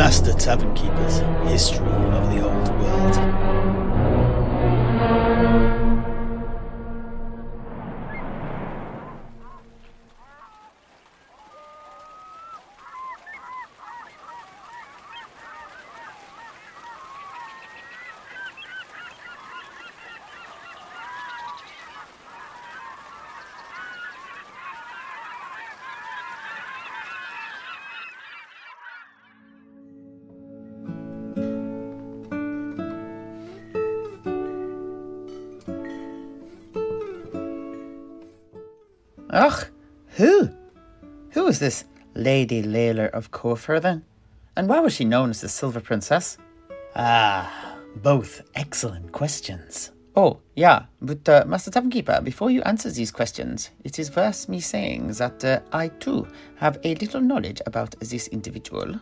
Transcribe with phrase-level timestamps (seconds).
[0.00, 1.18] Master Tavern Keeper's
[1.50, 3.79] History of the Old World.
[39.42, 39.70] Ach,
[40.18, 40.50] who?
[41.30, 44.04] Who was this Lady Layla of Copher then?
[44.54, 46.36] And why was she known as the Silver Princess?
[46.94, 49.92] Ah, both excellent questions.
[50.14, 54.60] Oh, yeah, but uh, Master Tavernkeeper, before you answer these questions, it is worth me
[54.60, 59.00] saying that uh, I too have a little knowledge about this individual.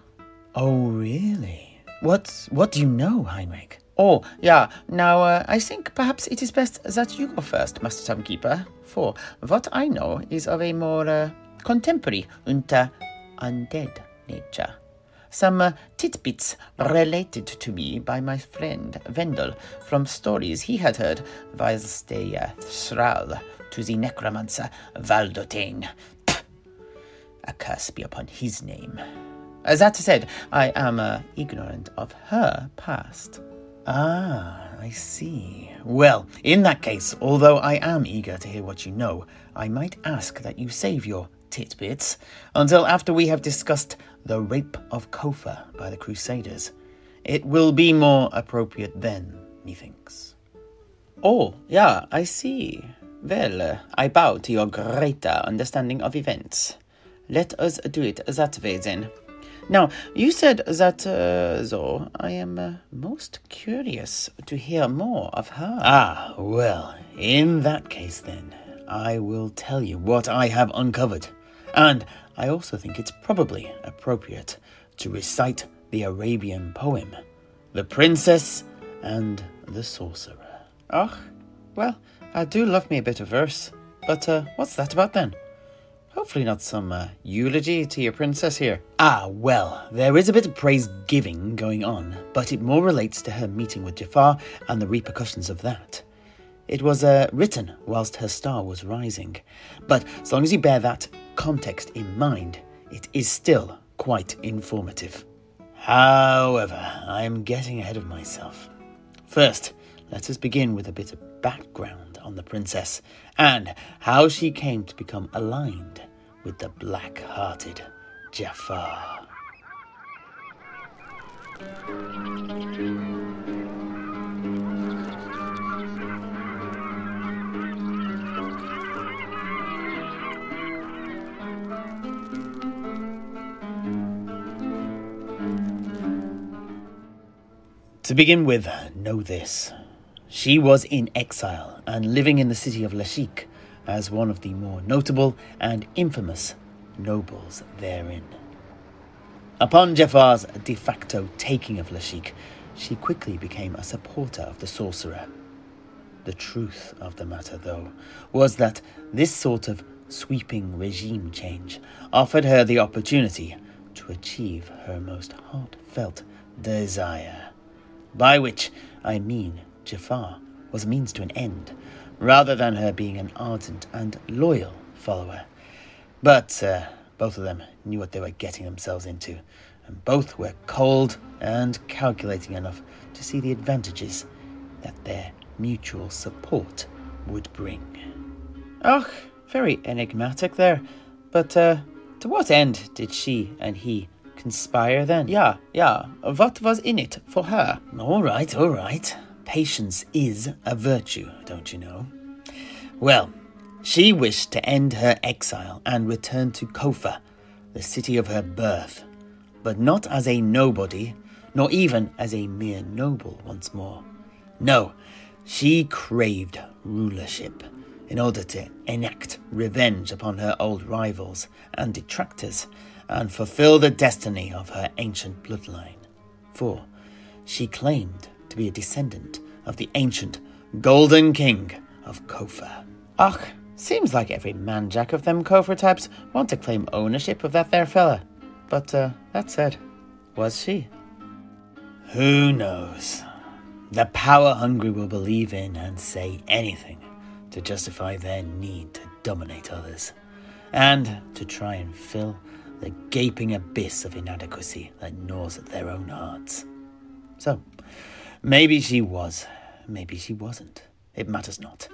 [0.54, 1.80] Oh, really?
[2.00, 3.80] What what do you know, Heinrich?
[3.98, 4.68] Oh, yeah.
[4.88, 9.14] Now, uh, I think perhaps it is best that you go first, Master Timekeeper, for
[9.40, 11.30] what I know is of a more uh,
[11.64, 14.74] contemporary and undead nature.
[15.30, 19.52] Some uh, tidbits related to me by my friend Vendel
[19.86, 21.20] from stories he had heard
[21.58, 23.34] whilst a uh, thrall
[23.72, 25.88] to the necromancer Valdotane.
[27.44, 29.00] A curse be upon his name.
[29.64, 33.40] That said, I am uh, ignorant of her past.
[33.90, 35.70] Ah, I see.
[35.82, 39.24] Well, in that case, although I am eager to hear what you know,
[39.56, 42.18] I might ask that you save your titbits
[42.54, 46.72] until after we have discussed the rape of Copher by the Crusaders.
[47.24, 49.32] It will be more appropriate then,
[49.64, 50.34] methinks.
[51.22, 52.84] Oh, yeah, I see.
[53.22, 56.76] Well, I bow to your greater understanding of events.
[57.30, 59.10] Let us do it that way then.
[59.70, 65.48] Now, you said that, uh, though, I am uh, most curious to hear more of
[65.50, 65.78] her.
[65.82, 68.54] Ah, well, in that case then,
[68.88, 71.28] I will tell you what I have uncovered.
[71.74, 72.06] And
[72.38, 74.56] I also think it's probably appropriate
[74.98, 77.14] to recite the Arabian poem,
[77.74, 78.64] The Princess
[79.02, 80.62] and the Sorcerer.
[80.90, 81.18] Oh,
[81.74, 81.98] well,
[82.32, 83.70] I do love me a bit of verse.
[84.06, 85.34] But uh, what's that about then?
[86.10, 88.80] Hopefully, not some uh, eulogy to your princess here.
[88.98, 93.22] Ah, well, there is a bit of praise giving going on, but it more relates
[93.22, 96.02] to her meeting with Jaffar and the repercussions of that.
[96.66, 99.36] It was uh, written whilst her star was rising,
[99.86, 105.24] but as long as you bear that context in mind, it is still quite informative.
[105.74, 108.68] However, I am getting ahead of myself.
[109.26, 109.72] First,
[110.10, 113.00] let us begin with a bit of background on the princess
[113.38, 116.02] and how she came to become aligned
[116.44, 117.82] with the black hearted
[118.32, 119.26] Jaffar.
[138.02, 138.66] To begin with,
[138.96, 139.70] know this.
[140.30, 143.46] She was in exile and living in the city of Lashiek
[143.86, 146.54] as one of the more notable and infamous
[146.98, 148.24] nobles therein.
[149.58, 152.32] Upon Jaffar's de facto taking of Lashiek,
[152.74, 155.26] she quickly became a supporter of the sorcerer.
[156.24, 157.90] The truth of the matter, though,
[158.30, 158.82] was that
[159.12, 161.80] this sort of sweeping regime change
[162.12, 163.56] offered her the opportunity
[163.94, 166.22] to achieve her most heartfelt
[166.60, 167.48] desire.
[168.14, 168.70] By which
[169.02, 170.38] I mean Jaffar
[170.70, 171.72] was a means to an end,
[172.18, 175.44] rather than her being an ardent and loyal follower.
[176.22, 179.38] But uh, both of them knew what they were getting themselves into,
[179.86, 182.82] and both were cold and calculating enough
[183.14, 184.26] to see the advantages
[184.82, 186.86] that their mutual support
[187.26, 187.82] would bring.
[188.84, 189.08] Oh,
[189.48, 190.82] very enigmatic there.
[191.30, 191.78] But uh,
[192.20, 195.28] to what end did she and he conspire then?
[195.28, 196.06] Yeah, yeah.
[196.22, 197.80] What was in it for her?
[197.98, 199.16] All right, all right.
[199.48, 202.04] Patience is a virtue, don't you know?
[203.00, 203.32] Well,
[203.82, 207.18] she wished to end her exile and return to Copher,
[207.72, 209.04] the city of her birth,
[209.62, 211.14] but not as a nobody,
[211.54, 214.04] nor even as a mere noble once more.
[214.60, 214.92] No,
[215.46, 217.62] she craved rulership
[218.10, 222.66] in order to enact revenge upon her old rivals and detractors
[223.08, 226.04] and fulfill the destiny of her ancient bloodline.
[226.52, 226.84] For
[227.46, 230.40] she claimed to be a descendant of the ancient
[230.80, 231.70] Golden King
[232.04, 232.84] of Copher.
[233.18, 233.40] Ach,
[233.76, 237.86] seems like every manjack of them Copher types want to claim ownership of that there
[237.86, 238.22] fella.
[238.68, 239.76] But uh, that said,
[240.36, 240.88] Was she?
[242.12, 243.22] Who knows?
[243.92, 246.98] The power hungry will believe in and say anything
[247.50, 250.12] to justify their need to dominate others,
[250.72, 252.38] and to try and fill
[252.80, 256.64] the gaping abyss of inadequacy that gnaws at their own hearts.
[257.38, 257.60] So,
[258.42, 259.46] maybe she was,
[259.86, 260.82] maybe she wasn't.
[261.14, 261.88] It matters not.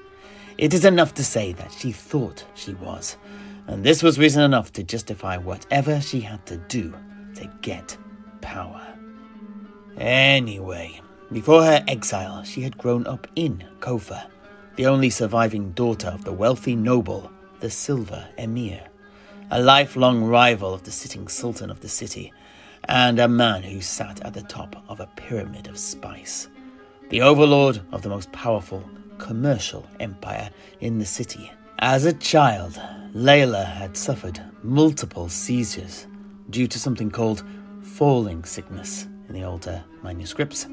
[0.58, 3.16] It is enough to say that she thought she was,
[3.66, 6.94] and this was reason enough to justify whatever she had to do
[7.36, 7.96] to get
[8.40, 8.82] power.
[9.96, 11.00] Anyway,
[11.32, 14.24] before her exile, she had grown up in Copher,
[14.76, 17.30] the only surviving daughter of the wealthy noble,
[17.60, 18.80] the Silver Emir,
[19.50, 22.32] a lifelong rival of the sitting sultan of the city,
[22.88, 26.48] and a man who sat at the top of a pyramid of spice,
[27.08, 28.88] the overlord of the most powerful
[29.18, 30.50] commercial empire
[30.80, 31.50] in the city.
[31.78, 32.80] As a child,
[33.14, 36.06] Layla had suffered multiple seizures
[36.50, 37.44] due to something called
[37.82, 40.66] falling sickness in the older manuscripts.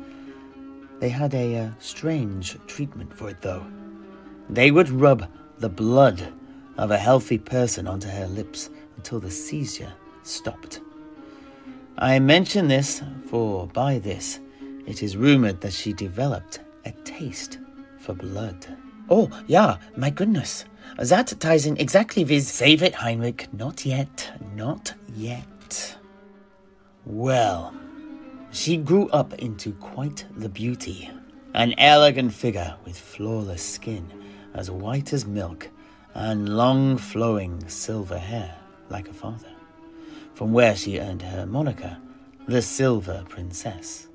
[0.99, 3.65] They had a uh, strange treatment for it, though.
[4.49, 5.27] They would rub
[5.57, 6.33] the blood
[6.77, 9.93] of a healthy person onto her lips until the seizure
[10.23, 10.81] stopped.
[11.97, 14.39] I mention this, for by this
[14.87, 17.59] it is rumored that she developed a taste
[17.99, 18.65] for blood.
[19.09, 20.65] Oh, yeah, my goodness.
[20.97, 22.45] That ties in exactly with.
[22.45, 23.47] Save it, Heinrich.
[23.53, 24.31] Not yet.
[24.55, 25.97] Not yet.
[27.05, 27.73] Well,
[28.51, 31.09] she grew up into quite the beauty.
[31.53, 34.11] An elegant figure with flawless skin,
[34.53, 35.69] as white as milk,
[36.13, 38.55] and long flowing silver hair
[38.89, 39.50] like a father,
[40.33, 41.97] from where she earned her moniker,
[42.47, 44.07] the Silver Princess.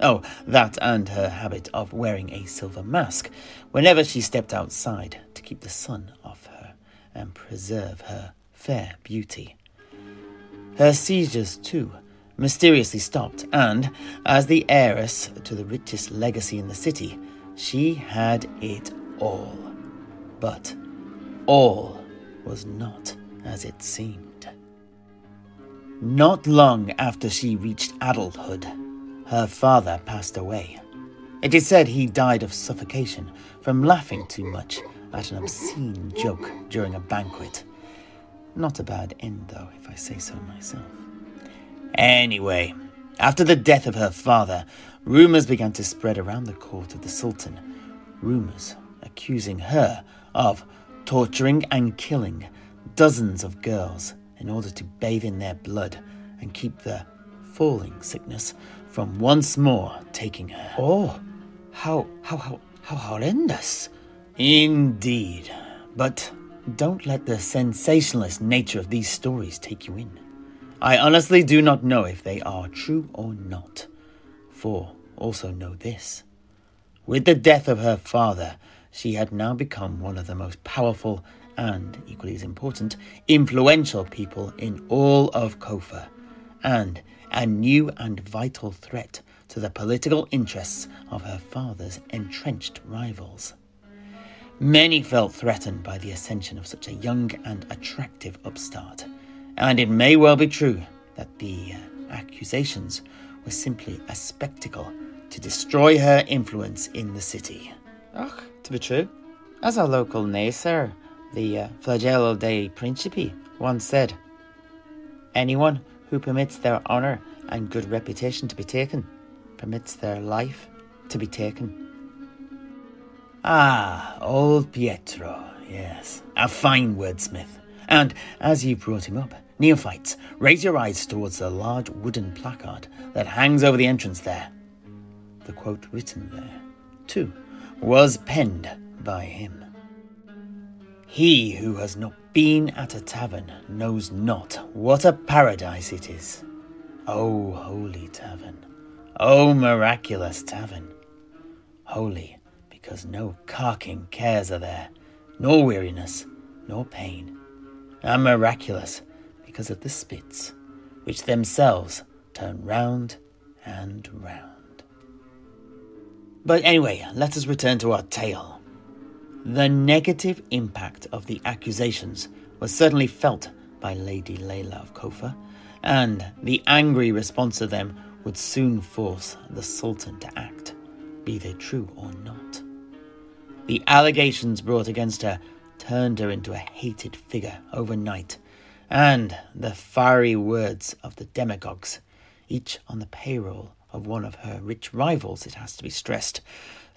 [0.00, 3.30] Oh, that and her habit of wearing a silver mask
[3.70, 6.74] whenever she stepped outside to keep the sun off her
[7.14, 9.56] and preserve her fair beauty.
[10.78, 11.92] Her seizures, too,
[12.38, 13.90] mysteriously stopped, and,
[14.24, 17.18] as the heiress to the richest legacy in the city,
[17.54, 19.58] she had it all.
[20.40, 20.74] But
[21.44, 22.02] all
[22.46, 23.14] was not
[23.44, 24.48] as it seemed.
[26.02, 28.66] Not long after she reached adulthood,
[29.26, 30.80] her father passed away.
[31.42, 33.30] It is said he died of suffocation
[33.60, 34.80] from laughing too much
[35.12, 37.64] at an obscene joke during a banquet.
[38.56, 40.86] Not a bad end, though, if I say so myself.
[41.94, 42.72] Anyway,
[43.18, 44.64] after the death of her father,
[45.04, 47.60] rumours began to spread around the court of the Sultan.
[48.22, 50.02] Rumours accusing her
[50.34, 50.64] of
[51.04, 52.48] torturing and killing
[52.96, 55.98] dozens of girls in order to bathe in their blood
[56.40, 57.06] and keep the
[57.52, 58.54] falling sickness
[58.88, 60.74] from once more taking her.
[60.78, 61.20] Oh,
[61.72, 63.88] how, how, how, how horrendous.
[64.36, 65.50] Indeed.
[65.94, 66.30] But
[66.76, 70.18] don't let the sensationalist nature of these stories take you in.
[70.82, 73.86] I honestly do not know if they are true or not.
[74.50, 76.24] For also know this.
[77.06, 78.56] With the death of her father,
[78.90, 81.24] she had now become one of the most powerful
[81.60, 82.96] and, equally as important,
[83.28, 86.08] influential people in all of Copher,
[86.64, 87.02] and
[87.32, 93.52] a new and vital threat to the political interests of her father's entrenched rivals.
[94.58, 99.04] Many felt threatened by the ascension of such a young and attractive upstart,
[99.58, 100.80] and it may well be true
[101.16, 103.02] that the uh, accusations
[103.44, 104.90] were simply a spectacle
[105.28, 107.72] to destroy her influence in the city.
[108.14, 109.08] Ach, to be true.
[109.62, 110.92] As our local naysayer,
[111.34, 114.14] the uh, Flagello dei Principi, once said,
[115.34, 119.06] anyone who permits their honour and good reputation to be taken
[119.56, 120.68] permits their life
[121.08, 121.88] to be taken.
[123.44, 127.60] Ah, old Pietro, yes, a fine wordsmith.
[127.88, 132.86] And as you brought him up, neophytes, raise your eyes towards the large wooden placard
[133.12, 134.50] that hangs over the entrance there.
[135.44, 136.62] The quote written there,
[137.06, 137.32] too,
[137.80, 138.70] was penned
[139.00, 139.59] by him.
[141.12, 146.44] He who has not been at a tavern knows not what a paradise it is.
[147.08, 148.64] O holy tavern,
[149.18, 150.88] O miraculous tavern.
[151.82, 152.38] Holy
[152.70, 154.88] because no carking cares are there,
[155.40, 156.26] nor weariness,
[156.68, 157.36] nor pain,
[158.04, 159.02] and miraculous
[159.44, 160.54] because of the spits,
[161.02, 163.16] which themselves turn round
[163.66, 164.84] and round.
[166.46, 168.59] But anyway, let us return to our tale.
[169.44, 172.28] The negative impact of the accusations
[172.60, 175.34] was certainly felt by Lady Layla of Copher,
[175.82, 180.74] and the angry response to them would soon force the Sultan to act,
[181.24, 182.62] be they true or not.
[183.66, 185.40] The allegations brought against her
[185.78, 188.36] turned her into a hated figure overnight,
[188.90, 192.00] and the fiery words of the demagogues
[192.50, 196.42] each on the payroll of one of her rich rivals, it has to be stressed,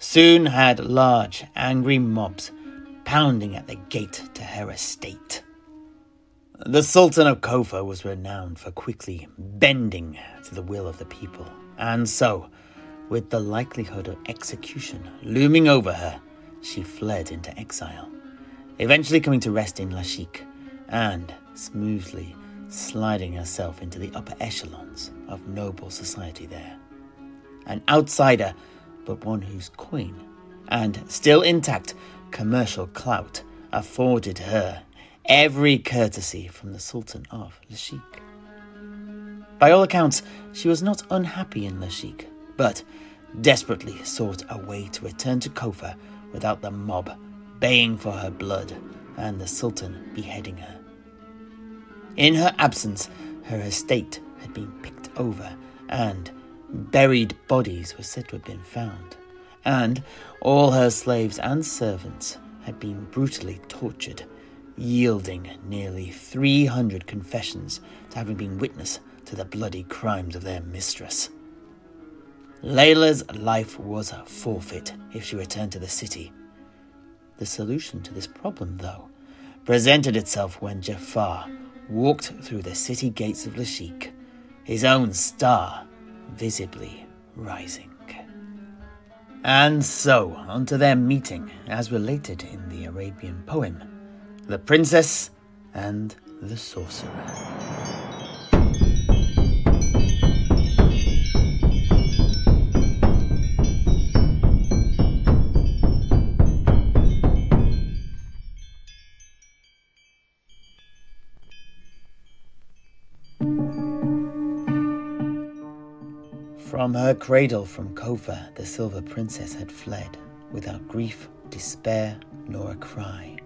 [0.04, 2.52] soon had large, angry mobs
[3.04, 5.42] pounding at the gate to her estate.
[6.66, 11.48] The Sultan of Copher was renowned for quickly bending to the will of the people,
[11.78, 12.50] and so,
[13.08, 16.20] with the likelihood of execution looming over her,
[16.60, 18.10] she fled into exile,
[18.78, 20.42] eventually coming to rest in Lashiek
[20.88, 22.36] and smoothly
[22.68, 26.76] sliding herself into the upper echelons of noble society there.
[27.66, 28.54] An outsider,
[29.04, 30.14] but one whose coin
[30.68, 31.94] and still intact
[32.30, 33.42] commercial clout
[33.72, 34.82] afforded her
[35.26, 38.20] every courtesy from the Sultan of Lashiek.
[39.58, 42.82] By all accounts, she was not unhappy in Lashiek, but
[43.40, 45.96] desperately sought a way to return to Copher
[46.32, 47.16] without the mob
[47.60, 48.74] baying for her blood
[49.16, 50.80] and the Sultan beheading her.
[52.16, 53.08] In her absence,
[53.44, 55.56] her estate had been picked over,
[55.88, 56.30] and
[56.74, 59.16] buried bodies were said to have been found,
[59.64, 60.02] and
[60.40, 64.24] all her slaves and servants had been brutally tortured,
[64.76, 71.30] yielding nearly 300 confessions to having been witness to the bloody crimes of their mistress.
[72.62, 76.32] Layla's life was a forfeit if she returned to the city.
[77.36, 79.10] The solution to this problem, though,
[79.64, 81.50] presented itself when Jaffar
[81.88, 84.12] walked through the city gates of Lashiek,
[84.64, 85.86] his own star
[86.30, 87.90] visibly rising.
[89.44, 93.78] And so, onto their meeting, as related in the Arabian poem
[94.46, 95.30] The Princess
[95.74, 97.73] and the Sorcerer.
[116.74, 120.18] From her cradle from Copher, the Silver Princess had fled,
[120.50, 123.36] without grief, despair, nor a cry.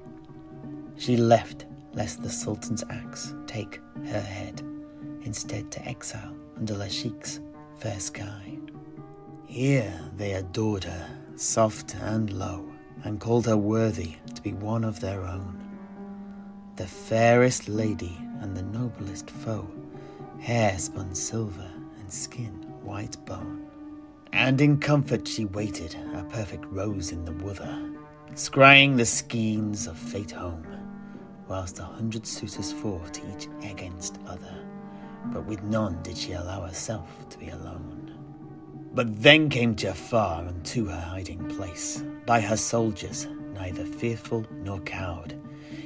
[0.97, 4.63] She left lest the Sultan's axe take her head,
[5.25, 7.41] instead to exile under Lashiek's
[7.77, 8.57] fair sky.
[9.45, 12.67] Here they adored her, soft and low,
[13.05, 15.55] and called her worthy to be one of their own.
[16.77, 19.69] The fairest lady and the noblest foe,
[20.41, 23.67] hair spun silver and skin white bone.
[24.33, 27.91] And in comfort she waited, a perfect rose in the wither,
[28.33, 30.67] scrying the skeins of fate home,
[31.49, 34.55] whilst a hundred suitors fought each against other,
[35.27, 38.15] but with none did she allow herself to be alone.
[38.95, 43.27] But then came Jaffar unto her hiding place, by her soldiers,
[43.59, 45.39] neither fearful nor cowed.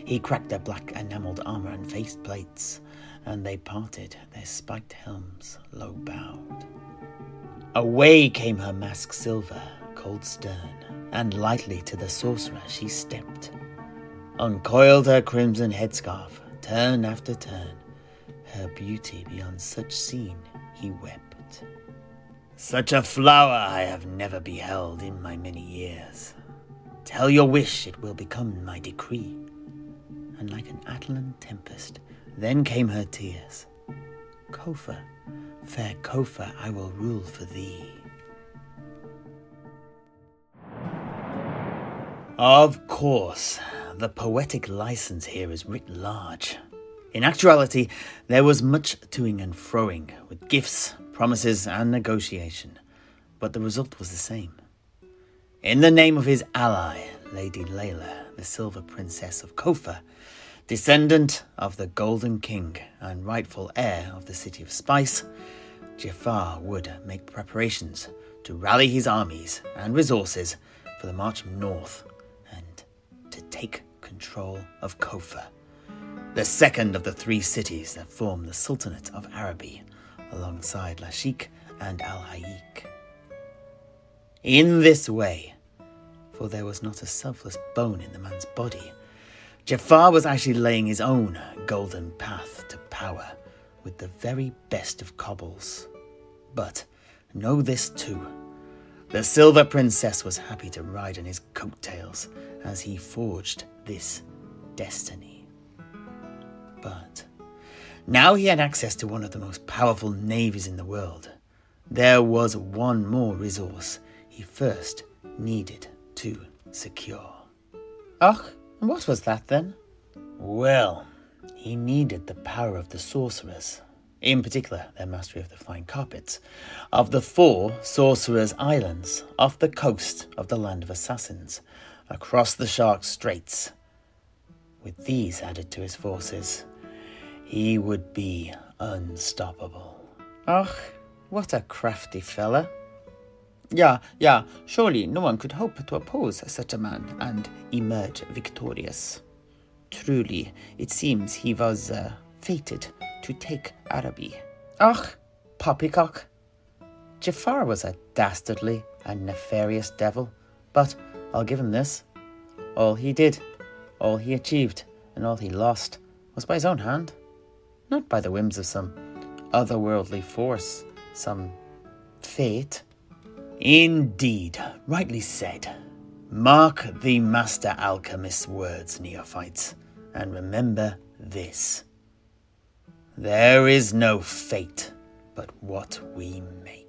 [0.04, 2.80] He cracked their black enamelled armour and face plates,
[3.24, 6.66] and they parted, their spiked helms low bowed.
[7.74, 9.62] Away came her mask silver,
[9.94, 13.50] cold stern, and lightly to the sorcerer she stepped.
[14.38, 17.76] Uncoiled her crimson headscarf, turn after turn,
[18.54, 20.38] her beauty beyond such scene
[20.74, 21.64] he wept.
[22.56, 26.34] Such a flower I have never beheld in my many years.
[27.04, 29.36] Tell your wish, it will become my decree.
[30.38, 32.00] And like an Atlan tempest,
[32.38, 33.66] then came her tears.
[34.50, 34.98] Copher,
[35.64, 37.90] fair Copher, I will rule for thee.
[42.38, 43.60] Of course,
[43.94, 46.56] the poetic license here is writ large.
[47.12, 47.88] In actuality,
[48.26, 52.78] there was much toing and froing, with gifts, promises, and negotiation,
[53.38, 54.61] but the result was the same.
[55.62, 60.00] In the name of his ally, Lady Layla, the Silver Princess of Copher,
[60.66, 65.22] Descendant of the Golden King and rightful heir of the City of Spice,
[65.96, 68.08] Jaffar would make preparations
[68.42, 70.56] to rally his armies and resources
[71.00, 72.06] for the march north
[72.50, 72.82] and
[73.30, 75.46] to take control of Copher,
[76.34, 79.84] the second of the three cities that form the Sultanate of Araby,
[80.32, 81.46] alongside Lashiek
[81.80, 82.91] and Al-Haikk.
[84.44, 85.54] In this way,
[86.32, 88.92] for there was not a selfless bone in the man's body,
[89.66, 93.30] Jaffar was actually laying his own golden path to power
[93.84, 95.86] with the very best of cobbles.
[96.56, 96.84] But
[97.34, 98.26] know this too
[99.10, 102.28] the Silver Princess was happy to ride on his coattails
[102.64, 104.22] as he forged this
[104.74, 105.46] destiny.
[106.80, 107.24] But
[108.08, 111.30] now he had access to one of the most powerful navies in the world.
[111.88, 114.00] There was one more resource
[114.32, 115.04] he first
[115.38, 117.34] needed to secure.
[118.18, 118.40] Ach,
[118.80, 119.74] and what was that then?
[120.38, 121.06] Well,
[121.54, 123.82] he needed the power of the sorcerers,
[124.22, 126.40] in particular their mastery of the flying carpets,
[126.94, 131.60] of the four Sorcerer's Islands off the coast of the Land of Assassins,
[132.08, 133.72] across the Shark Straits.
[134.82, 136.64] With these added to his forces,
[137.44, 140.00] he would be unstoppable.
[140.48, 140.74] Och,
[141.28, 142.66] what a crafty fella.
[143.74, 149.22] Yeah, yeah, surely no one could hope to oppose such a man and emerge victorious.
[149.90, 152.86] Truly, it seems he was uh, fated
[153.22, 154.34] to take Araby.
[154.78, 155.16] Ach,
[155.58, 156.26] poppycock.
[157.20, 160.30] Jaffar was a dastardly and nefarious devil,
[160.72, 160.94] but
[161.32, 162.04] I'll give him this.
[162.76, 163.38] All he did,
[164.00, 165.98] all he achieved, and all he lost
[166.34, 167.12] was by his own hand,
[167.90, 168.92] not by the whims of some
[169.52, 171.52] otherworldly force, some
[172.20, 172.82] fate.
[173.64, 175.72] Indeed, rightly said.
[176.30, 179.76] Mark the Master Alchemist's words, neophytes,
[180.14, 181.84] and remember this.
[183.16, 184.92] There is no fate
[185.36, 186.81] but what we make.